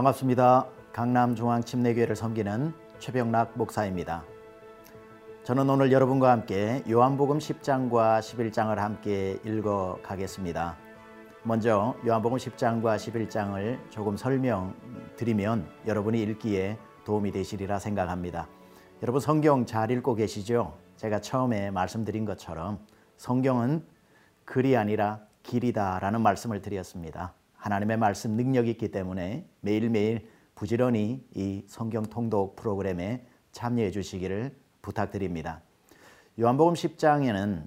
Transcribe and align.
반갑습니다. 0.00 0.66
강남 0.94 1.34
중앙 1.34 1.62
침례교회를 1.62 2.16
섬기는 2.16 2.72
최병락 3.00 3.58
목사입니다. 3.58 4.24
저는 5.42 5.68
오늘 5.68 5.92
여러분과 5.92 6.30
함께 6.30 6.82
요한복음 6.88 7.36
10장과 7.36 8.20
11장을 8.20 8.74
함께 8.76 9.38
읽어 9.44 9.98
가겠습니다. 10.02 10.78
먼저 11.42 11.94
요한복음 12.06 12.38
10장과 12.38 12.96
11장을 12.96 13.90
조금 13.90 14.16
설명드리면 14.16 15.68
여러분이 15.86 16.22
읽기에 16.22 16.78
도움이 17.04 17.32
되시리라 17.32 17.78
생각합니다. 17.78 18.48
여러분 19.02 19.20
성경 19.20 19.66
잘 19.66 19.90
읽고 19.90 20.14
계시죠? 20.14 20.78
제가 20.96 21.20
처음에 21.20 21.70
말씀드린 21.72 22.24
것처럼 22.24 22.78
성경은 23.18 23.84
글이 24.46 24.78
아니라 24.78 25.20
길이다라는 25.42 26.22
말씀을 26.22 26.62
드렸습니다. 26.62 27.34
하나님의 27.60 27.98
말씀 27.98 28.32
능력이 28.32 28.70
있기 28.70 28.90
때문에 28.90 29.46
매일매일 29.60 30.28
부지런히 30.54 31.24
이 31.34 31.62
성경 31.66 32.04
통독 32.04 32.56
프로그램에 32.56 33.26
참여해 33.52 33.90
주시기를 33.90 34.56
부탁드립니다. 34.82 35.60
요한복음 36.38 36.74
10장에는 36.74 37.66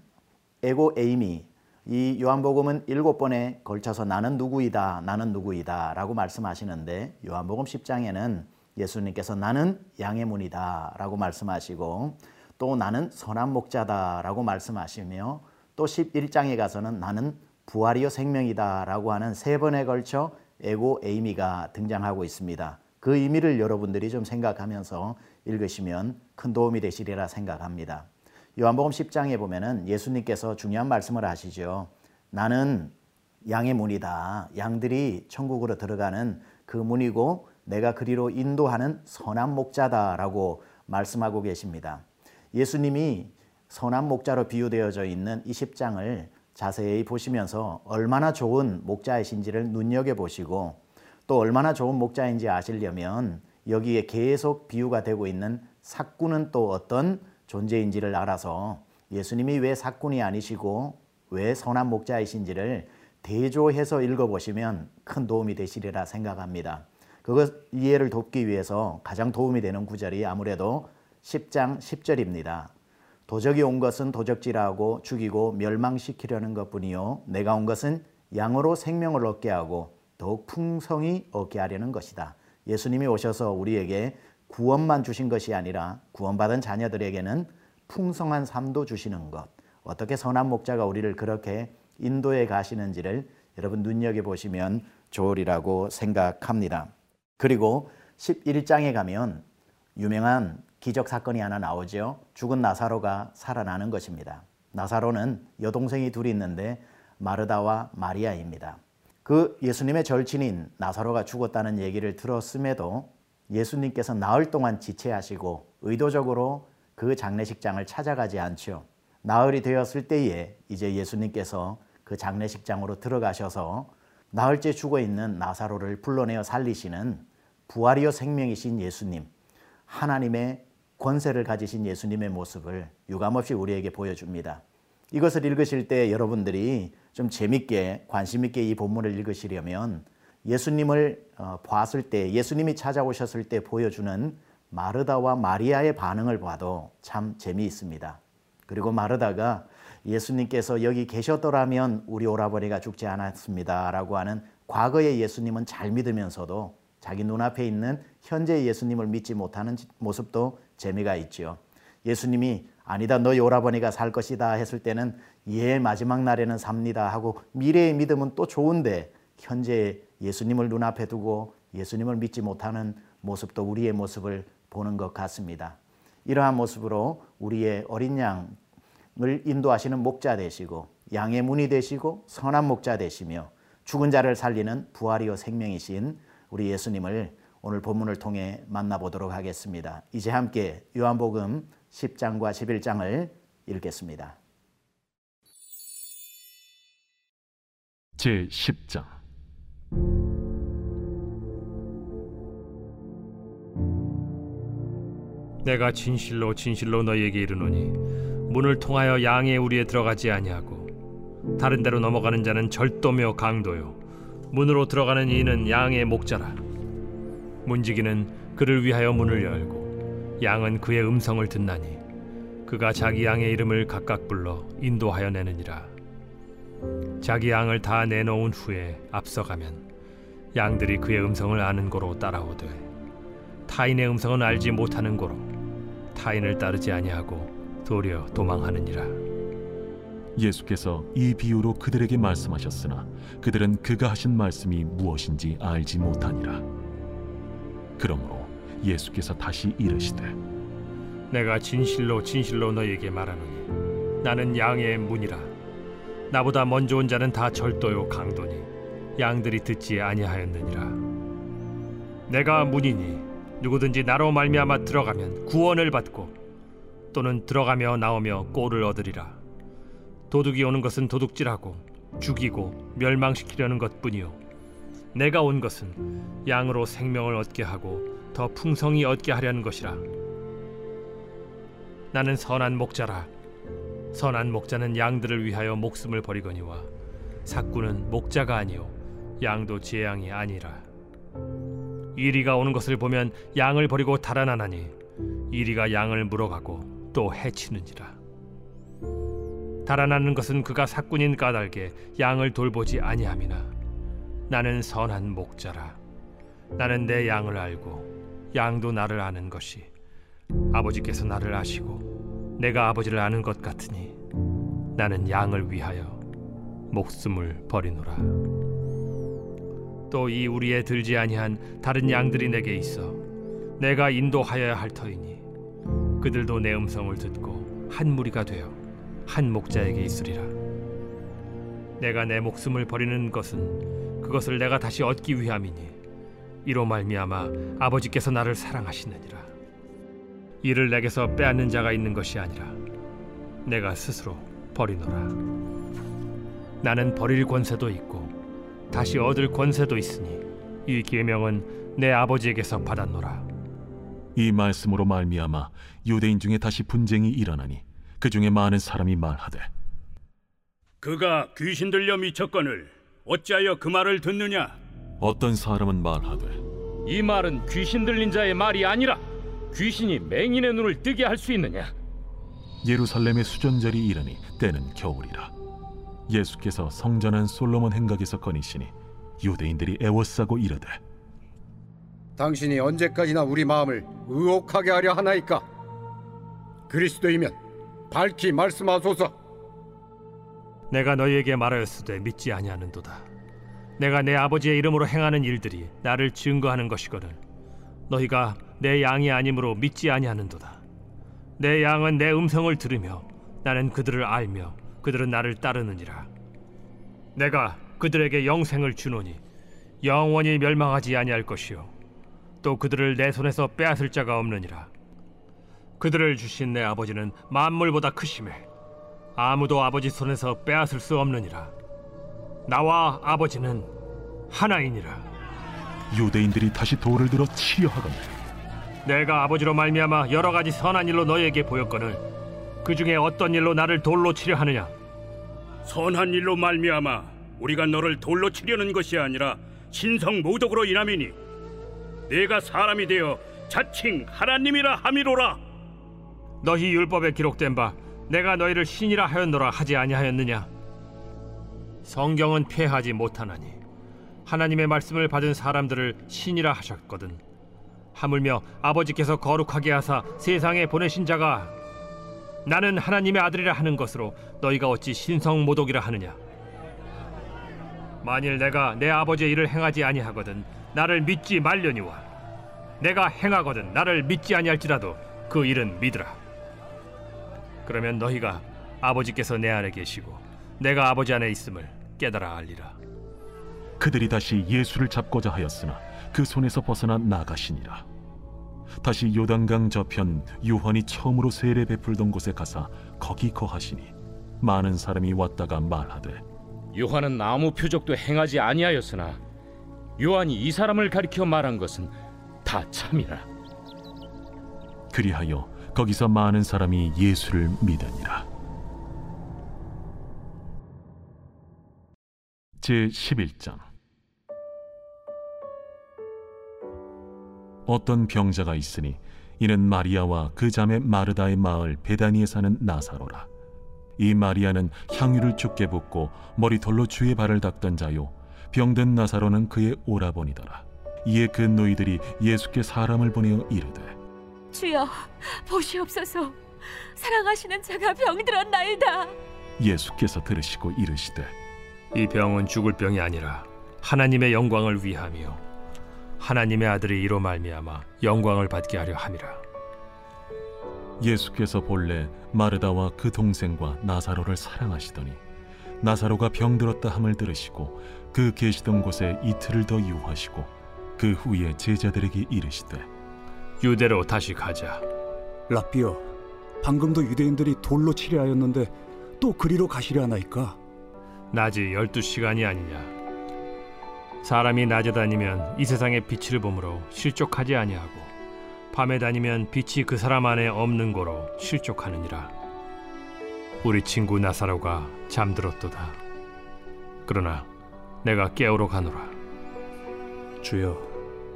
에고 0.63 0.93
에이미 0.97 1.45
이 1.85 2.17
요한복음은 2.21 2.85
일곱 2.87 3.17
번에 3.17 3.59
걸쳐서 3.63 4.05
나는 4.05 4.37
누구이다 4.37 5.01
나는 5.05 5.31
누구이다 5.33 5.93
라고 5.93 6.13
말씀하시는데 6.13 7.19
요한복음 7.27 7.65
10장에는 7.65 8.45
예수님께서 8.77 9.35
나는 9.35 9.79
양의 9.99 10.25
문이다 10.25 10.95
라고 10.97 11.17
말씀하시고 11.17 12.17
또 12.57 12.75
나는 12.75 13.11
선한 13.11 13.51
목자다 13.53 14.21
라고 14.23 14.41
말씀하시며 14.41 15.41
또 15.75 15.85
11장에 15.85 16.57
가서는 16.57 16.99
나는 16.99 17.37
부활이요 17.65 18.09
생명이다라고 18.09 19.11
하는 19.11 19.33
세 19.33 19.57
번에 19.57 19.85
걸쳐 19.85 20.31
에고 20.61 20.99
에이미가 21.03 21.69
등장하고 21.73 22.23
있습니다. 22.23 22.79
그 22.99 23.17
의미를 23.17 23.59
여러분들이 23.59 24.09
좀 24.09 24.23
생각하면서 24.23 25.15
읽으시면 25.45 26.19
큰 26.35 26.53
도움이 26.53 26.79
되시리라 26.79 27.27
생각합니다. 27.27 28.05
요한복음 28.59 28.91
10장에 28.91 29.37
보면은 29.37 29.87
예수님께서 29.87 30.55
중요한 30.55 30.87
말씀을 30.87 31.25
하시죠. 31.25 31.89
나는 32.29 32.91
양의 33.49 33.73
문이다. 33.73 34.49
양들이 34.55 35.25
천국으로 35.27 35.77
들어가는 35.77 36.39
그 36.65 36.77
문이고 36.77 37.49
내가 37.65 37.93
그리로 37.93 38.29
인도하는 38.29 39.01
선한 39.03 39.53
목자다라고 39.53 40.63
말씀하고 40.85 41.41
계십니다. 41.41 42.05
예수님이 42.53 43.31
선한 43.67 44.07
목자로 44.07 44.47
비유되어져 44.47 45.05
있는 45.05 45.41
이 45.45 45.51
10장을 45.51 46.29
자세히 46.53 47.03
보시면서 47.03 47.81
얼마나 47.85 48.31
좋은 48.31 48.81
목자이신지를 48.83 49.69
눈여겨보시고 49.69 50.75
또 51.25 51.37
얼마나 51.37 51.73
좋은 51.73 51.95
목자인지 51.95 52.49
아시려면 52.49 53.41
여기에 53.67 54.05
계속 54.05 54.67
비유가 54.67 55.03
되고 55.03 55.25
있는 55.25 55.61
사꾼은 55.81 56.51
또 56.51 56.69
어떤 56.69 57.21
존재인지를 57.47 58.15
알아서 58.15 58.83
예수님이 59.11 59.59
왜 59.59 59.75
사꾼이 59.75 60.21
아니시고 60.21 60.97
왜 61.29 61.55
선한 61.55 61.87
목자이신지를 61.87 62.87
대조해서 63.21 64.01
읽어보시면 64.01 64.89
큰 65.03 65.27
도움이 65.27 65.55
되시리라 65.55 66.05
생각합니다. 66.05 66.85
그것 67.21 67.53
이해를 67.71 68.09
돕기 68.09 68.47
위해서 68.47 68.99
가장 69.03 69.31
도움이 69.31 69.61
되는 69.61 69.85
구절이 69.85 70.25
아무래도 70.25 70.89
10장 71.21 71.79
10절입니다. 71.79 72.67
도적이 73.33 73.63
온 73.63 73.79
것은 73.79 74.11
도적질하고 74.11 75.01
죽이고 75.01 75.53
멸망시키려는 75.53 76.53
것뿐이요 76.53 77.23
내가 77.25 77.55
온 77.55 77.65
것은 77.65 78.03
양으로 78.35 78.75
생명을 78.75 79.25
얻게 79.25 79.49
하고 79.49 79.97
더욱 80.19 80.45
풍성히 80.45 81.27
얻게 81.31 81.57
하려는 81.57 81.91
것이다. 81.91 82.35
예수님이 82.67 83.07
오셔서 83.07 83.51
우리에게 83.51 84.15
구원만 84.45 85.01
주신 85.03 85.29
것이 85.29 85.51
아니라 85.55 85.99
구원받은 86.11 86.61
자녀들에게는 86.61 87.47
풍성한 87.87 88.45
삶도 88.45 88.85
주시는 88.85 89.31
것. 89.31 89.47
어떻게 89.81 90.15
선한 90.15 90.47
목자가 90.47 90.85
우리를 90.85 91.15
그렇게 91.15 91.75
인도해 91.97 92.45
가시는지를 92.45 93.27
여러분 93.57 93.81
눈여겨 93.81 94.21
보시면 94.21 94.81
좋으리라고 95.09 95.89
생각합니다. 95.89 96.93
그리고 97.37 97.89
11장에 98.17 98.93
가면 98.93 99.43
유명한 99.97 100.61
기적 100.83 101.07
사건이 101.07 101.39
하나 101.39 101.59
나오죠. 101.59 102.19
죽은 102.33 102.61
나사로가 102.61 103.31
살아나는 103.35 103.89
것입니다. 103.89 104.43
나사로는 104.73 105.47
여동생이 105.61 106.11
둘이 106.11 106.29
있는데 106.31 106.83
마르다와 107.19 107.91
마리아입니다. 107.93 108.79
그 109.23 109.57
예수님의 109.61 110.03
절친인 110.03 110.69
나사로가 110.75 111.23
죽었다는 111.23 111.79
얘기를 111.79 112.17
들었음에도 112.17 113.13
예수님께서 113.49 114.13
나흘 114.13 114.51
동안 114.51 114.81
지체하시고 114.81 115.73
의도적으로 115.83 116.67
그 116.95 117.15
장례식장을 117.15 117.85
찾아가지 117.85 118.41
않죠. 118.41 118.83
나흘이 119.21 119.61
되었을 119.61 120.09
때에 120.09 120.57
이제 120.67 120.95
예수님께서 120.95 121.77
그 122.03 122.17
장례식장으로 122.17 122.99
들어가셔서 122.99 123.89
나흘째 124.31 124.73
죽어 124.73 124.99
있는 124.99 125.39
나사로를 125.39 126.01
불러내어 126.01 126.43
살리시는 126.43 127.25
부활이요 127.69 128.11
생명이신 128.11 128.81
예수님, 128.81 129.25
하나님의 129.85 130.72
권세를 131.03 131.43
가지신 131.43 131.85
예수님의 131.85 132.29
모습을 132.29 132.89
유감없이 133.09 133.53
우리에게 133.53 133.89
보여줍니다. 133.89 134.61
이것을 135.11 135.43
읽으실 135.43 135.89
때 135.89 136.09
여러분들이 136.11 136.93
좀 137.11 137.29
재밌게 137.29 138.05
관심 138.07 138.45
있게 138.45 138.63
이 138.63 138.73
본문을 138.73 139.13
읽으시려면 139.19 140.05
예수님을 140.45 141.29
어, 141.37 141.59
봤을 141.63 142.03
때 142.03 142.31
예수님이 142.31 142.77
찾아오셨을 142.77 143.43
때 143.43 143.59
보여주는 143.59 144.37
마르다와 144.69 145.35
마리아의 145.35 145.97
반응을 145.97 146.39
봐도 146.39 146.91
참 147.01 147.35
재미있습니다. 147.37 148.19
그리고 148.65 148.93
마르다가 148.93 149.67
예수님께서 150.05 150.83
여기 150.83 151.05
계셨더라면 151.05 152.05
우리 152.07 152.25
오라버니가 152.25 152.79
죽지 152.79 153.07
않았습니다라고 153.07 154.17
하는 154.17 154.41
과거의 154.67 155.19
예수님은 155.19 155.65
잘 155.65 155.91
믿으면서도 155.91 156.77
자기 157.01 157.25
눈앞에 157.25 157.67
있는 157.67 158.01
현재 158.21 158.63
예수님을 158.63 159.07
믿지 159.07 159.33
못하는 159.33 159.75
모습도 159.97 160.59
재미가 160.77 161.15
있죠. 161.17 161.57
예수님이 162.05 162.67
아니다 162.83 163.17
너희 163.17 163.39
오라버니가 163.39 163.91
살 163.91 164.11
것이다 164.11 164.53
했을 164.53 164.79
때는 164.79 165.17
예 165.47 165.79
마지막 165.79 166.21
날에는 166.21 166.57
삽니다 166.57 167.07
하고 167.07 167.39
미래의 167.53 167.93
믿음은 167.93 168.33
또 168.35 168.45
좋은데 168.45 169.11
현재 169.39 170.01
예수님을 170.21 170.69
눈앞에 170.69 171.05
두고 171.05 171.55
예수님을 171.73 172.17
믿지 172.17 172.41
못하는 172.41 172.95
모습도 173.21 173.63
우리의 173.63 173.93
모습을 173.93 174.45
보는 174.69 174.97
것 174.97 175.13
같습니다. 175.13 175.77
이러한 176.25 176.55
모습으로 176.55 177.23
우리의 177.39 177.85
어린 177.87 178.17
양을 178.17 179.43
인도하시는 179.45 179.99
목자 179.99 180.37
되시고 180.37 180.87
양의 181.13 181.41
문이 181.41 181.69
되시고 181.69 182.23
선한 182.27 182.65
목자 182.65 182.97
되시며 182.97 183.51
죽은 183.85 184.11
자를 184.11 184.35
살리는 184.35 184.87
부활이요 184.93 185.35
생명이신 185.35 186.17
우리 186.49 186.69
예수님을 186.69 187.35
오늘 187.65 187.81
본문을 187.81 188.17
통해 188.17 188.61
만나보도록 188.67 189.31
하겠습니다. 189.31 190.03
이제 190.11 190.29
함께 190.29 190.85
요한복음 190.97 191.65
10장과 191.91 192.51
11장을 192.51 193.29
읽겠습니다. 193.67 194.37
제 198.17 198.47
10장 198.49 199.05
내가 205.63 205.93
진실로 205.93 206.53
진실로 206.53 207.01
너희에게 207.03 207.39
이르노니 207.39 207.91
문을 208.51 208.79
통하여 208.79 209.23
양의 209.23 209.57
우리에 209.57 209.85
들어가지 209.85 210.29
아니하고 210.29 211.57
다른 211.59 211.81
데로 211.81 212.01
넘어가는 212.01 212.43
자는 212.43 212.69
절도며 212.69 213.37
강도요 213.37 213.97
문으로 214.51 214.85
들어가는 214.87 215.29
이는 215.29 215.69
양의 215.69 216.03
목자라 216.03 216.72
문지기는 217.65 218.55
그를 218.55 218.83
위하여 218.83 219.11
문을 219.11 219.43
열고 219.43 220.39
양은 220.43 220.81
그의 220.81 221.05
음성을 221.07 221.47
듣나니 221.47 221.97
그가 222.65 222.91
자기 222.91 223.25
양의 223.25 223.51
이름을 223.51 223.87
각각 223.87 224.27
불러 224.27 224.65
인도하여 224.81 225.29
내느니라. 225.29 225.85
자기 227.21 227.51
양을 227.51 227.81
다 227.81 228.05
내놓은 228.05 228.51
후에 228.51 228.99
앞서가면 229.11 229.91
양들이 230.55 230.97
그의 230.97 231.23
음성을 231.23 231.59
아는 231.59 231.89
고로 231.89 232.17
따라오되 232.17 232.67
타인의 233.67 234.09
음성은 234.09 234.41
알지 234.41 234.71
못하는 234.71 235.15
고로 235.17 235.37
타인을 236.15 236.57
따르지 236.57 236.91
아니하고 236.91 237.83
도리어 237.85 238.25
도망하느니라. 238.33 239.05
예수께서 240.37 241.05
이 241.15 241.33
비유로 241.33 241.75
그들에게 241.75 242.17
말씀하셨으나 242.17 243.07
그들은 243.41 243.77
그가 243.83 244.09
하신 244.09 244.35
말씀이 244.35 244.83
무엇인지 244.83 245.57
알지 245.61 245.99
못하니라 245.99 246.82
그러므로 247.97 248.45
예수께서 248.83 249.33
다시 249.33 249.73
이르시되 249.77 250.23
내가 251.31 251.57
진실로 251.57 252.21
진실로 252.21 252.71
너에게 252.71 253.09
말하노니 253.09 254.21
나는 254.23 254.57
양의 254.57 254.97
문이라. 254.99 255.37
나보다 256.31 256.63
먼저 256.63 256.97
온 256.97 257.07
자는 257.07 257.31
다 257.31 257.49
절도요 257.49 258.07
강도니 258.07 258.61
양들이 259.19 259.59
듣지 259.59 259.99
아니하였느니라. 259.99 260.91
내가 262.29 262.65
문이니 262.65 263.19
누구든지 263.61 264.03
나로 264.03 264.31
말미암아 264.31 264.85
들어가면 264.85 265.45
구원을 265.45 265.91
받고 265.91 266.33
또는 267.13 267.45
들어가며 267.45 267.97
나오며 267.97 268.47
꼴을 268.53 268.83
얻으리라. 268.83 269.33
도둑이 270.29 270.63
오는 270.63 270.81
것은 270.81 271.07
도둑질하고 271.07 271.75
죽이고 272.19 272.93
멸망시키려는 272.95 273.77
것뿐이요 273.77 274.42
내가 275.15 275.43
온 275.43 275.59
것은 275.59 276.47
양으로 276.47 276.85
생명을 276.85 277.35
얻게 277.35 277.61
하고 277.61 278.01
더 278.33 278.47
풍성히 278.47 279.05
얻게 279.05 279.31
하려는 279.31 279.61
것이라. 279.61 279.95
나는 282.11 282.35
선한 282.35 282.75
목자라. 282.77 283.27
선한 284.13 284.51
목자는 284.51 284.97
양들을 284.97 285.45
위하여 285.45 285.75
목숨을 285.75 286.21
버리거니와 286.21 286.83
삭구는 287.45 288.09
목자가 288.09 288.57
아니요 288.57 288.89
양도 289.41 289.79
제 289.79 290.03
양이 290.03 290.31
아니라. 290.31 290.81
이리가 292.15 292.57
오는 292.57 292.73
것을 292.73 292.97
보면 292.97 293.31
양을 293.55 293.87
버리고 293.87 294.17
달아나나니 294.17 294.87
이리가 295.51 295.91
양을 295.91 296.25
물어가고 296.25 297.11
또 297.13 297.33
해치는지라. 297.33 298.13
달아나는 299.85 300.33
것은 300.33 300.63
그가 300.63 300.85
삭군인 300.85 301.35
까닭에 301.35 301.91
양을 302.19 302.51
돌보지 302.51 302.99
아니함이나 302.99 303.72
나는 304.53 304.83
선한 304.83 305.31
목자라. 305.31 305.97
나는 306.77 307.07
내 307.07 307.27
양을 307.27 307.57
알고 307.57 308.51
양도 308.53 308.91
나를 308.91 309.19
아는 309.19 309.49
것이 309.49 309.83
아버지께서 310.71 311.25
나를 311.25 311.55
아시고 311.55 312.57
내가 312.59 312.87
아버지를 312.89 313.17
아는 313.17 313.41
것 313.41 313.63
같으니 313.63 314.13
나는 314.95 315.27
양을 315.27 315.71
위하여 315.71 316.03
목숨을 316.91 317.65
버리노라. 317.67 318.15
또 320.11 320.29
이 320.29 320.45
우리에 320.45 320.83
들지 320.83 321.17
아니한 321.17 321.81
다른 321.81 322.07
양들이 322.11 322.49
내게 322.49 322.75
있어 322.75 323.11
내가 323.79 324.11
인도하여야 324.11 324.75
할 324.75 324.91
터이니 324.91 325.41
그들도 326.21 326.59
내 326.59 326.75
음성을 326.75 327.15
듣고 327.15 327.89
한 327.89 328.11
무리가 328.11 328.43
되어 328.43 328.71
한 329.25 329.51
목자에게 329.51 329.99
있으리라. 330.03 330.43
내가 331.99 332.25
내 332.25 332.39
목숨을 332.39 332.85
버리는 332.85 333.31
것은 333.31 334.02
그것을 334.33 334.57
내가 334.57 334.79
다시 334.79 335.03
얻기 335.03 335.39
위함이니 335.39 335.91
이로 336.65 336.85
말미암아 336.85 337.49
아버지께서 337.79 338.31
나를 338.31 338.55
사랑하시느니라. 338.55 339.37
이를 340.63 340.89
내게서 340.89 341.35
빼앗는 341.35 341.69
자가 341.69 341.91
있는 341.91 342.13
것이 342.13 342.39
아니라 342.39 342.65
내가 343.65 343.93
스스로 343.93 344.35
버리노라. 344.73 345.29
나는 346.81 347.13
버릴 347.13 347.45
권세도 347.45 347.91
있고 347.91 348.27
다시 348.91 349.19
얻을 349.19 349.51
권세도 349.51 349.97
있으니 349.97 350.39
이 350.87 351.03
계명은 351.03 351.95
내 351.99 352.11
아버지에게서 352.11 352.83
받았노라. 352.83 353.47
이 354.35 354.51
말씀으로 354.51 355.05
말미암아 355.05 355.69
유대인 356.07 356.39
중에 356.39 356.57
다시 356.57 356.81
분쟁이 356.81 357.29
일어나니 357.29 357.83
그 358.17 358.31
중에 358.31 358.49
많은 358.49 358.79
사람이 358.79 359.15
말하되 359.15 359.59
그가 361.01 361.53
귀신 361.55 361.91
들려 361.91 362.17
미쳤거늘 362.17 363.02
어찌하여 363.25 363.75
그 363.79 363.87
말을 363.87 364.19
듣느냐? 364.21 364.75
어떤 365.19 365.55
사람은 365.55 366.01
말하되 366.03 366.45
이 367.07 367.21
말은 367.21 367.65
귀신 367.67 368.05
들린 368.05 368.31
자의 368.31 368.53
말이 368.53 368.85
아니라 368.85 369.17
귀신이 369.75 370.19
맹인의 370.19 370.73
눈을 370.73 371.01
뜨게 371.01 371.25
할 371.25 371.37
수 371.37 371.53
있느냐? 371.53 371.85
예루살렘의 372.85 373.43
수전절이 373.45 374.05
이르니 374.07 374.37
때는 374.59 374.93
겨울이라 374.93 375.51
예수께서 376.29 376.89
성전한 376.89 377.47
솔로몬 377.47 377.93
행각에서 377.93 378.39
거니시니 378.39 378.87
유대인들이 379.43 379.99
애워싸고 380.01 380.57
이르되 380.57 380.87
당신이 382.35 382.79
언제까지나 382.79 383.43
우리 383.43 383.63
마음을 383.63 384.05
의혹하게 384.27 384.91
하려 384.91 385.13
하나이까? 385.13 385.61
그리스도이면 386.89 387.51
밝히 388.11 388.51
말씀하소서. 388.51 389.42
내가 390.93 391.15
너희에게 391.15 391.55
말하였으되 391.55 392.19
믿지 392.19 392.53
아니하는도다. 392.53 393.25
내가 393.99 394.21
내 394.21 394.35
아버지의 394.35 394.77
이름으로 394.77 395.07
행하는 395.07 395.43
일들이 395.43 395.89
나를 396.03 396.29
증거하는 396.29 396.87
것이거늘 396.87 397.35
너희가 398.11 398.53
내 398.77 399.01
양이 399.01 399.31
아니므로 399.31 399.73
믿지 399.73 400.11
아니하는도다. 400.11 400.81
내 401.57 401.81
양은 401.81 402.19
내 402.19 402.31
음성을 402.31 402.75
들으며 402.75 403.27
나는 403.63 403.89
그들을 403.89 404.23
알며 404.23 404.75
그들은 405.01 405.31
나를 405.31 405.55
따르느니라. 405.55 406.27
내가 407.35 407.75
그들에게 407.97 408.45
영생을 408.45 408.93
주노니 408.93 409.39
영원히 410.03 410.59
멸망하지 410.59 411.17
아니할 411.17 411.41
것이요 411.41 411.89
또 412.61 412.77
그들을 412.77 413.15
내 413.15 413.31
손에서 413.31 413.65
빼앗을 413.65 414.11
자가 414.11 414.37
없느니라. 414.37 414.89
그들을 415.97 416.35
주신 416.35 416.71
내 416.71 416.83
아버지는 416.83 417.31
만물보다 417.49 418.11
크심에 418.11 418.72
아무도 419.35 419.81
아버지 419.81 420.09
손에서 420.09 420.59
빼앗을 420.63 420.99
수 420.99 421.17
없느니라. 421.19 421.69
나와 422.67 423.19
아버지는 423.23 423.83
하나이니라. 424.49 425.21
유대인들이 426.17 426.71
다시 426.71 426.99
돌을 426.99 427.27
들어 427.29 427.45
치려 427.47 427.89
하거늘 427.89 428.15
내가 429.07 429.43
아버지로 429.43 429.73
말미암아 429.73 430.29
여러 430.29 430.51
가지 430.51 430.69
선한 430.69 431.07
일로 431.07 431.25
너희에게 431.25 431.63
보였거늘 431.63 432.15
그 432.85 432.95
중에 432.95 433.15
어떤 433.15 433.53
일로 433.55 433.73
나를 433.73 434.03
돌로 434.03 434.33
치려 434.33 434.55
하느냐? 434.55 434.87
선한 435.85 436.29
일로 436.33 436.55
말미암아 436.55 437.23
우리가 437.59 437.87
너를 437.87 438.19
돌로 438.19 438.51
치려는 438.51 438.93
것이 438.93 439.17
아니라 439.17 439.57
신성 439.89 440.41
모독으로 440.41 440.85
인함이니 440.85 441.31
내가 442.29 442.59
사람이 442.59 443.07
되어 443.07 443.39
자칭 443.67 444.25
하나님이라 444.29 444.97
함이로라. 444.97 445.57
너희 446.63 446.93
율법에 446.93 447.31
기록된 447.31 447.75
바 447.75 447.93
내가 448.29 448.55
너희를 448.55 448.85
신이라 448.85 449.25
하였노라 449.25 449.69
하지 449.69 449.95
아니하였느냐? 449.95 450.67
성경은 452.03 452.65
폐하지 452.67 453.13
못하나니 453.13 453.73
하나님의 454.45 454.87
말씀을 454.87 455.27
받은 455.27 455.53
사람들을 455.53 456.25
신이라 456.27 456.73
하셨거든. 456.73 457.37
하물며 458.13 458.61
아버지께서 458.81 459.37
거룩하게 459.37 459.91
하사 459.91 460.23
세상에 460.37 460.85
보내신 460.85 461.25
자가 461.25 461.69
나는 462.65 462.97
하나님의 462.97 463.41
아들이라 463.41 463.73
하는 463.73 463.95
것으로 463.95 464.35
너희가 464.61 464.89
어찌 464.89 465.13
신성 465.13 465.65
모독이라 465.65 465.99
하느냐? 465.99 466.35
만일 468.23 468.57
내가 468.57 468.95
내 468.95 469.09
아버지의 469.09 469.51
일을 469.51 469.67
행하지 469.67 470.03
아니하거든 470.03 470.63
나를 470.93 471.21
믿지 471.21 471.59
말려니와 471.59 472.21
내가 472.99 473.27
행하거든 473.27 473.93
나를 473.93 474.23
믿지 474.23 474.55
아니할지라도 474.55 475.17
그 475.49 475.65
일은 475.65 475.99
믿으라. 475.99 476.42
그러면 477.85 478.17
너희가 478.17 478.61
아버지께서 479.01 479.57
내 479.57 479.69
안에 479.69 479.91
계시고 479.91 480.37
내가 480.79 481.09
아버지 481.09 481.33
안에 481.33 481.49
있음을 481.49 481.87
깨달아 482.17 482.57
알리라. 482.57 482.93
그들이 483.99 484.27
다시 484.27 484.65
예수를 484.67 485.07
잡고자 485.07 485.49
하였으나 485.51 485.99
그 486.33 486.43
손에서 486.43 486.81
벗어나 486.81 487.17
나가시니라 487.17 488.05
다시 489.01 489.33
요단강 489.33 489.89
저편 489.89 490.45
요한이 490.67 491.03
처음으로 491.03 491.49
세례 491.49 491.85
베풀던 491.85 492.31
곳에 492.31 492.51
가사 492.51 492.89
거기 493.19 493.49
거하시니 493.49 494.13
많은 494.61 494.93
사람이 494.93 495.33
왔다가 495.33 495.79
말하되 495.79 496.41
요한은 496.97 497.39
아무 497.41 497.71
표적도 497.71 498.15
행하지 498.15 498.59
아니하였으나 498.59 499.39
요한이 500.21 500.53
이 500.61 500.71
사람을 500.71 501.09
가리켜 501.09 501.45
말한 501.45 501.77
것은 501.77 502.09
다 502.63 502.83
참이라. 502.91 503.39
그리하여 505.11 505.67
거기서 505.93 506.27
많은 506.27 506.63
사람이 506.63 507.13
예수를 507.17 507.69
믿으니라. 507.81 508.45
제 512.81 513.07
11장. 513.07 513.77
어떤 517.85 518.27
병자가 518.27 518.75
있으니 518.75 519.15
이는 519.59 519.79
마리아와 519.79 520.51
그 520.55 520.71
자매 520.71 520.99
마르다의 520.99 521.55
마을 521.55 521.97
베다니에 522.01 522.45
사는 522.45 522.77
나사로라. 522.79 523.47
이 524.17 524.33
마리아는 524.33 524.89
향유를 525.11 525.57
죽게 525.57 525.87
붓고 525.87 526.29
머리털로 526.55 527.05
주의 527.05 527.35
발을 527.35 527.61
닦던 527.61 527.97
자요. 527.97 528.33
병든 528.71 529.15
나사로는 529.15 529.69
그의 529.69 529.95
오라버니더라. 530.05 530.83
이에 531.25 531.47
그 531.47 531.61
노이들이 531.61 532.19
예수께 532.41 532.83
사람을 532.83 533.31
보내어 533.31 533.67
이르되 533.69 534.22
주여 534.73 535.07
보시옵소서. 535.69 536.51
사랑하시는 537.15 537.81
자가 537.81 538.13
병들었나이다. 538.13 539.27
예수께서 539.81 540.43
들으시고 540.43 540.91
이르시되 540.91 541.45
이 542.15 542.27
병은 542.27 542.67
죽을 542.67 542.93
병이 542.93 543.19
아니라 543.19 543.63
하나님의 544.01 544.51
영광을 544.51 545.03
위함이요. 545.03 545.57
하나님의 546.39 546.87
아들이 546.89 547.21
이로 547.21 547.39
말미암아 547.39 548.01
영광을 548.21 548.67
받게 548.67 548.97
하려 548.97 549.15
함이라. 549.15 549.47
예수께서 551.23 551.79
본래 551.79 552.27
마르다와 552.51 553.11
그 553.15 553.31
동생과 553.31 553.99
나사로를 554.01 554.57
사랑하시더니 554.57 555.31
나사로가 556.01 556.49
병들었다 556.49 557.07
함을 557.07 557.35
들으시고 557.35 558.01
그 558.33 558.53
계시던 558.53 559.01
곳에 559.01 559.39
이틀을 559.43 559.85
더 559.85 559.99
유하시고 559.99 560.65
그 561.17 561.31
후에 561.31 561.77
제자들에게 561.77 562.47
이르시되 562.49 563.12
유대로 563.83 564.23
다시 564.23 564.53
가자. 564.53 565.01
라비어, 565.69 566.17
방금도 566.83 567.23
유대인들이 567.23 567.75
돌로 567.81 568.13
치려 568.13 568.41
하였는데 568.41 568.89
또 569.39 569.51
그리로 569.51 569.87
가시려 569.87 570.23
하나이까? 570.23 570.77
낮이 571.51 571.93
열두 571.93 572.21
시간이 572.21 572.65
아니냐. 572.65 573.23
사람이 574.43 574.85
낮에 574.85 575.11
다니면 575.11 575.75
이 575.77 575.85
세상의 575.85 576.21
빛을 576.21 576.59
보므로 576.59 577.01
실족하지 577.09 577.75
아니하고 577.75 578.11
밤에 578.93 579.17
다니면 579.17 579.69
빛이 579.71 580.05
그 580.05 580.17
사람 580.17 580.45
안에 580.45 580.67
없는 580.67 581.13
거로 581.13 581.47
실족하느니라. 581.59 582.51
우리 583.83 584.01
친구 584.01 584.39
나사로가 584.39 585.07
잠들었도다. 585.27 586.09
그러나 587.25 587.65
내가 588.23 588.53
깨우러 588.53 588.87
가노라. 588.87 589.29
주여, 590.61 590.97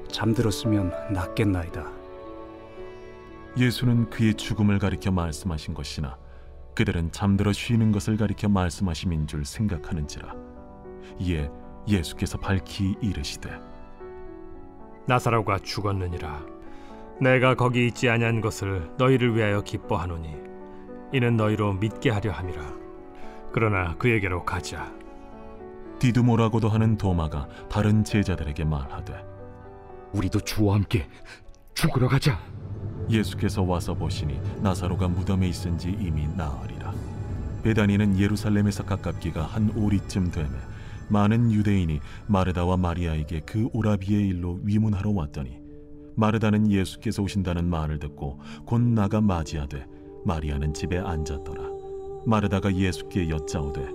잠들었으면 0.09 0.91
낫겠나이다. 1.11 1.96
예수는 3.57 4.09
그의 4.09 4.35
죽음을 4.35 4.79
가리켜 4.79 5.11
말씀하신 5.11 5.73
것이나 5.73 6.17
그들은 6.75 7.11
잠들어 7.11 7.51
쉬는 7.51 7.91
것을 7.91 8.17
가리켜 8.17 8.47
말씀하심인 8.49 9.25
줄 9.27 9.45
생각하는지라 9.45 10.33
이에 11.19 11.49
예수께서 11.87 12.37
밝히 12.37 12.95
이르시되 13.01 13.49
나사로가 15.07 15.59
죽었느니라. 15.59 16.45
내가 17.21 17.55
거기 17.55 17.87
있지 17.87 18.09
아니한 18.09 18.41
것을 18.41 18.91
너희를 18.97 19.35
위하여 19.35 19.61
기뻐하노니 19.61 20.35
이는 21.13 21.37
너희로 21.37 21.73
믿게 21.73 22.09
하려 22.09 22.31
함이라. 22.31 22.61
그러나 23.53 23.95
그에게로 23.95 24.43
가자. 24.43 24.93
디두모라고도 25.99 26.69
하는 26.69 26.97
도마가 26.97 27.47
다른 27.69 28.03
제자들에게 28.03 28.65
말하되 28.65 29.25
우리도 30.11 30.41
주와 30.41 30.75
함께 30.75 31.07
죽으러 31.73 32.07
가자. 32.07 32.37
예수께서 33.09 33.63
와서 33.63 33.93
보시니 33.93 34.39
나사로가 34.61 35.07
무덤에 35.07 35.47
있은 35.47 35.77
지 35.77 35.89
이미 35.89 36.27
나으리라 36.27 36.93
베다니는 37.63 38.19
예루살렘에서 38.19 38.85
가깝기가 38.85 39.43
한 39.43 39.71
오리쯤 39.75 40.31
되매 40.31 40.49
많은 41.09 41.51
유대인이 41.51 41.99
마르다와 42.27 42.77
마리아에게 42.77 43.41
그 43.45 43.69
오라비의 43.73 44.27
일로 44.27 44.59
위문하러 44.63 45.11
왔더니 45.11 45.57
마르다는 46.15 46.71
예수께서 46.71 47.21
오신다는 47.23 47.69
말을 47.69 47.99
듣고 47.99 48.39
곧 48.65 48.81
나가 48.81 49.21
맞이하되 49.21 49.85
마리아는 50.25 50.73
집에 50.73 50.97
앉았더라 50.97 51.61
마르다가 52.25 52.75
예수께 52.75 53.29
여짜오되 53.29 53.87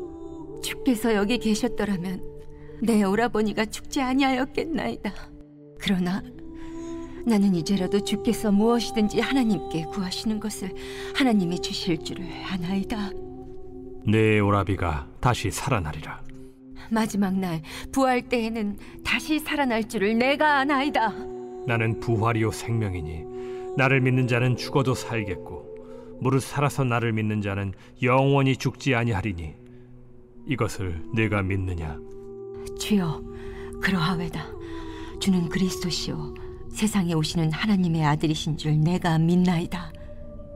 주께서 0.63 1.15
여기 1.15 1.39
계셨더라면 1.39 2.23
내 2.83 3.05
오라버니가 3.05 3.67
죽지 3.67 4.01
아니하였겠나이다. 4.01 5.13
그러나 5.79 6.23
나는 7.27 7.55
이제라도 7.55 8.03
주께서 8.03 8.51
무엇이든지 8.51 9.21
하나님께 9.21 9.85
구하시는 9.85 10.41
것을 10.41 10.73
하나님이 11.15 11.61
주실 11.61 11.99
줄을 11.99 12.27
아나이다. 12.51 13.11
내 14.07 14.41
오라비가 14.41 15.07
다시 15.21 15.51
살아나리라. 15.51 16.21
마지막 16.91 17.39
날 17.39 17.63
부활 17.93 18.29
때에는 18.29 18.77
다시 19.05 19.39
살아날 19.39 19.89
줄을 19.89 20.19
내가 20.19 20.59
아나이다. 20.59 21.11
나는 21.67 22.01
부활이요 22.01 22.51
생명이니 22.51 23.25
나를 23.77 24.01
믿는 24.01 24.27
자는 24.27 24.57
죽어도 24.57 24.95
살겠고 24.95 26.19
무릇 26.21 26.43
살아서 26.43 26.85
나를 26.85 27.13
믿는 27.13 27.41
자는 27.41 27.73
영원히 28.03 28.57
죽지 28.57 28.95
아니하리니 28.95 29.55
이것을 30.47 31.03
내가 31.15 31.43
믿느냐 31.43 31.99
주여, 32.79 33.23
그러하외다. 33.81 34.45
주는 35.21 35.49
그리스도시요 35.49 36.35
세상에 36.73 37.13
오시는 37.13 37.53
하나님의 37.53 38.05
아들이신 38.05 38.57
줄 38.57 38.81
내가 38.81 39.19
믿나이다. 39.19 39.93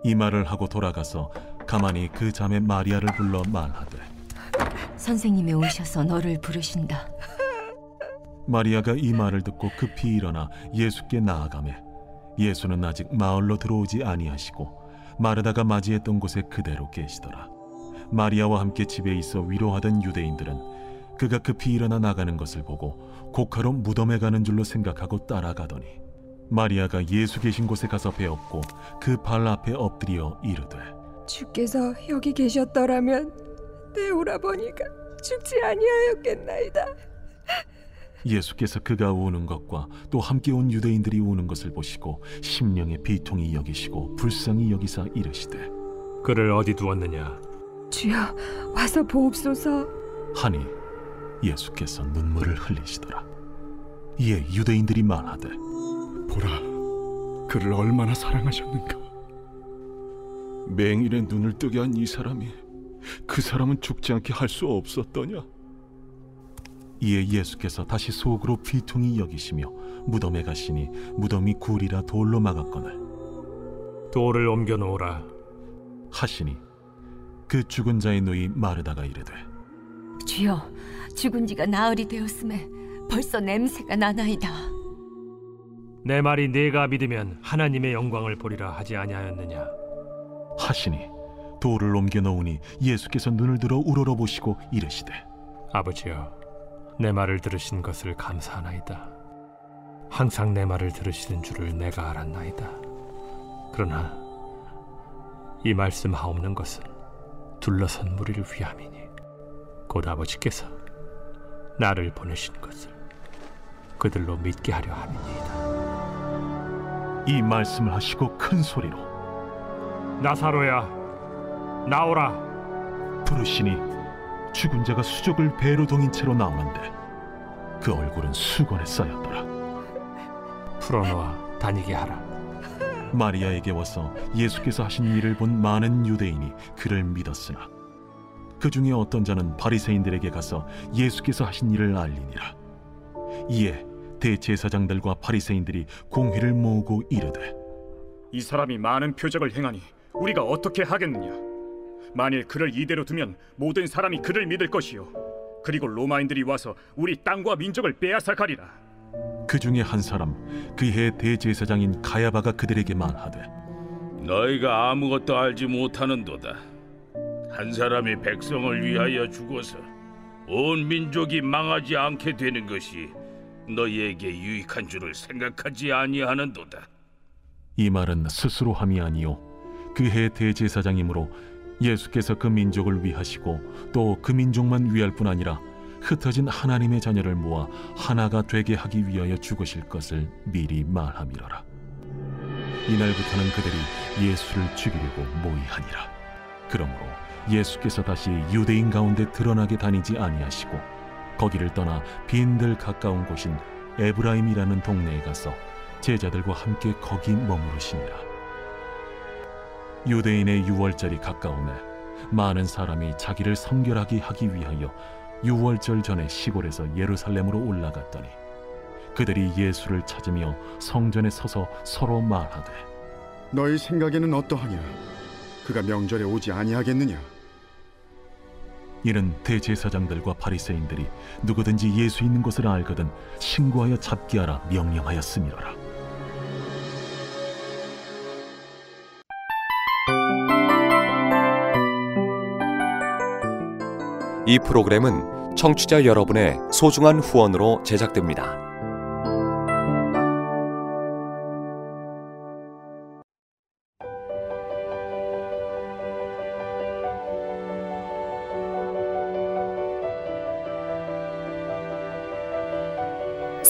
이 0.04 0.14
말을 0.14 0.44
하고 0.44 0.66
돌아가서 0.66 1.30
가만히 1.66 2.08
그 2.12 2.32
자매 2.32 2.60
마리아를 2.60 3.08
불러 3.16 3.42
말하되 3.48 3.98
선생님이 4.96 5.52
오셔서 5.52 6.04
너를 6.04 6.40
부르신다. 6.40 7.08
마리아가 8.46 8.94
이 8.96 9.12
말을 9.12 9.42
듣고 9.42 9.70
급히 9.76 10.14
일어나 10.14 10.48
예수께 10.72 11.20
나아가매 11.20 11.76
예수는 12.38 12.84
아직 12.84 13.08
마을로 13.14 13.56
들어오지 13.58 14.04
아니하시고 14.04 14.86
마르다가 15.18 15.64
맞이했던 15.64 16.20
곳에 16.20 16.42
그대로 16.42 16.88
계시더라 16.90 17.48
마리아와 18.10 18.60
함께 18.60 18.84
집에 18.84 19.14
있어 19.16 19.40
위로하던 19.40 20.04
유대인들은 20.04 21.16
그가 21.18 21.38
급히 21.38 21.72
일어나 21.72 21.98
나가는 21.98 22.36
것을 22.36 22.62
보고 22.62 23.32
곡하러 23.32 23.72
무덤에 23.72 24.18
가는 24.18 24.44
줄로 24.44 24.62
생각하고 24.62 25.26
따라가더니 25.26 25.84
마리아가 26.48 27.04
예수 27.08 27.40
계신 27.40 27.66
곳에 27.66 27.86
가서 27.88 28.10
배웠고 28.10 28.60
그 29.00 29.16
발 29.22 29.46
앞에 29.46 29.72
엎드려 29.72 30.38
이르되 30.44 30.78
주께서 31.26 31.78
여기 32.08 32.32
계셨더라면 32.32 33.32
내 33.94 34.10
오라버니가 34.10 34.84
죽지 35.22 35.60
아니하였겠나이다. 35.62 36.86
예수께서 38.24 38.80
그가 38.80 39.12
우는 39.12 39.46
것과 39.46 39.86
또 40.10 40.18
함께 40.20 40.50
온 40.52 40.70
유대인들이 40.70 41.20
우는 41.20 41.46
것을 41.46 41.72
보시고 41.72 42.22
심령의 42.42 43.02
비통이 43.02 43.54
여기시고 43.54 44.16
불쌍히 44.16 44.70
여기사 44.72 45.06
이르시되 45.14 45.68
그를 46.24 46.50
어디 46.52 46.74
두었느냐 46.74 47.40
주여 47.90 48.16
와서 48.74 49.02
보옵소서. 49.04 49.86
하니 50.34 50.58
예수께서 51.42 52.02
눈물을 52.04 52.54
흘리시더라 52.56 53.24
이에 54.18 54.44
유대인들이 54.52 55.02
말하되 55.02 55.48
보라, 56.28 57.46
그를 57.48 57.72
얼마나 57.72 58.14
사랑하셨는가? 58.14 58.96
맹인의 60.68 61.22
눈을 61.28 61.52
뜨게 61.58 61.78
한 61.78 61.94
이 61.94 62.04
사람이 62.06 62.48
그 63.26 63.40
사람은 63.40 63.80
죽지 63.80 64.12
않게 64.14 64.32
할 64.32 64.48
수 64.48 64.66
없었더냐 64.66 65.44
이에 67.00 67.28
예수께서 67.28 67.84
다시 67.84 68.10
속으로 68.10 68.56
비통히 68.56 69.18
여기시며 69.18 69.70
무덤에 70.06 70.42
가시니 70.42 70.88
무덤이 71.16 71.54
굴이라 71.60 72.02
돌로 72.02 72.40
막았거늘 72.40 72.98
돌을 74.12 74.48
옮겨 74.48 74.76
놓으라 74.76 75.22
하시니 76.10 76.56
그 77.46 77.62
죽은 77.62 78.00
자의 78.00 78.20
누이 78.20 78.48
마르다가 78.48 79.04
이르되 79.04 79.32
주여, 80.26 80.68
죽은 81.14 81.46
지가 81.46 81.66
나흘이 81.66 82.06
되었음에 82.08 82.68
벌써 83.08 83.38
냄새가 83.38 83.94
나나이다. 83.94 84.48
내 86.06 86.22
말이 86.22 86.46
네가 86.46 86.86
믿으면 86.86 87.40
하나님의 87.42 87.92
영광을 87.92 88.36
보리라 88.36 88.70
하지 88.70 88.96
아니하였느냐? 88.96 89.66
하시니 90.56 91.08
돌을 91.60 91.96
옮겨 91.96 92.20
놓으니 92.20 92.60
예수께서 92.80 93.30
눈을 93.30 93.58
들어 93.58 93.82
우러러 93.84 94.14
보시고 94.14 94.56
이르시되 94.70 95.12
아버지여 95.72 96.32
내 97.00 97.10
말을 97.10 97.40
들으신 97.40 97.82
것을 97.82 98.14
감사하나이다. 98.14 99.10
항상 100.08 100.54
내 100.54 100.64
말을 100.64 100.92
들으시는 100.92 101.42
줄을 101.42 101.76
내가 101.76 102.10
알았나이다. 102.10 102.70
그러나 103.72 104.16
이 105.64 105.74
말씀 105.74 106.14
하옵는 106.14 106.54
것은 106.54 106.84
둘러선 107.58 108.14
무리를 108.14 108.44
위함이니 108.44 109.08
곧 109.88 110.06
아버지께서 110.06 110.68
나를 111.80 112.14
보내신 112.14 112.54
것을 112.60 112.92
그들로 113.98 114.36
믿게 114.36 114.70
하려 114.70 114.94
함이니 114.94 115.35
이 117.26 117.42
말씀을 117.42 117.92
하시고 117.92 118.38
큰 118.38 118.62
소리로 118.62 118.96
나사로야 120.22 120.88
나오라. 121.88 123.24
부르시니 123.24 123.76
죽은 124.52 124.84
자가 124.84 125.02
수족을 125.02 125.56
배로 125.56 125.86
동인 125.86 126.10
채로 126.10 126.34
나오는데 126.34 126.92
그 127.82 127.92
얼굴은 127.92 128.32
수건에 128.32 128.84
쌓였더라. 128.84 129.44
풀어놓아 130.80 131.58
다니게 131.58 131.94
하라. 131.94 132.18
마리아에게 133.12 133.70
와서 133.72 134.12
예수께서 134.34 134.84
하신 134.84 135.16
일을 135.16 135.36
본 135.36 135.60
많은 135.60 136.06
유대인이 136.06 136.52
그를 136.76 137.02
믿었으나 137.04 137.68
그 138.60 138.70
중에 138.70 138.92
어떤 138.92 139.24
자는 139.24 139.56
바리새인들에게 139.56 140.30
가서 140.30 140.66
예수께서 140.94 141.44
하신 141.44 141.70
일을 141.70 141.96
알리니라. 141.96 142.54
이에 143.48 143.84
대제사장들과 144.34 145.14
바리새인들이 145.14 145.86
공회를 146.10 146.52
모으고 146.52 147.02
이르되 147.10 147.54
이 148.32 148.40
사람이 148.40 148.78
많은 148.78 149.14
표적을 149.14 149.54
행하니 149.54 149.80
우리가 150.12 150.42
어떻게 150.42 150.82
하겠느냐? 150.82 151.32
만일 152.14 152.44
그를 152.46 152.76
이대로 152.76 153.04
두면 153.04 153.36
모든 153.56 153.86
사람이 153.86 154.20
그를 154.22 154.46
믿을 154.46 154.68
것이요. 154.68 155.06
그리고 155.64 155.86
로마인들이 155.86 156.42
와서 156.42 156.74
우리 156.96 157.16
땅과 157.22 157.56
민족을 157.56 157.92
빼앗아 157.94 158.34
가리라. 158.34 158.64
그 159.48 159.58
중에 159.58 159.80
한 159.80 160.00
사람 160.02 160.34
그 160.76 160.86
해 160.86 161.16
대제사장인 161.16 162.02
가야바가 162.02 162.52
그들에게 162.52 162.94
말하되 162.94 163.42
너희가 164.24 164.90
아무것도 164.90 165.36
알지 165.36 165.66
못하는도다. 165.66 166.56
한 167.52 167.72
사람이 167.72 168.16
백성을 168.22 168.84
위하여 168.84 169.28
죽어서 169.30 169.78
온 170.48 170.88
민족이 170.88 171.42
망하지 171.42 171.96
않게 171.96 172.36
되는 172.36 172.66
것이 172.66 173.08
너희에게 173.68 174.28
유익한 174.28 174.88
줄을 174.88 175.14
생각하지 175.14 175.92
아니하는도다. 175.92 176.88
이 177.76 177.90
말은 177.90 178.26
스스로 178.30 178.72
함이 178.72 179.00
아니요 179.00 179.38
그해 179.94 180.28
대제사장이므로 180.30 181.30
예수께서 181.80 182.34
그 182.34 182.46
민족을 182.46 183.04
위하시고 183.04 183.90
또 183.92 184.16
그 184.22 184.32
민족만 184.32 184.94
위할 184.94 185.14
뿐 185.14 185.26
아니라 185.26 185.60
흩어진 186.00 186.48
하나님의 186.48 187.00
자녀를 187.00 187.34
모아 187.34 187.66
하나가 187.96 188.40
되게 188.42 188.74
하기 188.74 189.08
위하여 189.08 189.36
죽으실 189.36 189.88
것을 189.88 190.30
미리 190.44 190.84
말함이로라. 190.84 191.64
이날부터는 192.88 193.50
그들이 193.54 194.30
예수를 194.30 194.76
죽이려고 194.76 195.22
모의하니라. 195.42 196.10
그러므로 196.70 197.00
예수께서 197.50 198.02
다시 198.02 198.30
유대인 198.52 198.90
가운데 198.90 199.30
드러나게 199.32 199.76
다니지 199.76 200.16
아니하시고 200.18 200.95
거기를 201.38 201.72
떠나 201.74 202.02
빈들 202.26 202.78
가까운 202.78 203.24
곳인 203.26 203.56
에브라임이라는 203.98 204.82
동네에 204.82 205.22
가서 205.22 205.52
제자들과 206.00 206.52
함께 206.52 206.92
거기 207.00 207.32
머무르시니라. 207.32 208.16
유대인의 210.06 210.66
유월절이 210.66 211.18
가까우매 211.18 211.72
많은 212.30 212.64
사람이 212.64 213.14
자기를 213.18 213.56
성결하게 213.56 214.20
하기 214.20 214.54
위하여 214.54 214.92
유월절 215.44 216.02
전에 216.02 216.28
시골에서 216.28 216.96
예루살렘으로 216.96 217.58
올라갔더니 217.58 218.28
그들이 219.14 219.52
예수를 219.56 220.04
찾으며 220.06 220.54
성전에 220.78 221.30
서서 221.30 221.68
서로 221.84 222.20
말하되 222.20 222.72
너희 223.50 223.78
생각에는 223.78 224.32
어떠하냐? 224.34 224.78
그가 225.66 225.82
명절에 225.82 226.24
오지 226.24 226.52
아니하겠느냐? 226.52 227.35
이는 229.06 229.32
대제사장들과 229.44 230.34
바리새인들이 230.34 231.06
누구든지 231.42 231.94
예수 231.94 232.24
있는 232.24 232.42
것을 232.42 232.66
알거든 232.66 233.08
신고하여 233.38 233.98
잡게 233.98 234.40
하라 234.40 234.60
명령하였음이로라. 234.68 235.74
이 244.48 244.58
프로그램은 244.58 245.54
청취자 245.56 246.04
여러분의 246.04 246.58
소중한 246.72 247.20
후원으로 247.20 247.82
제작됩니다. 247.84 248.65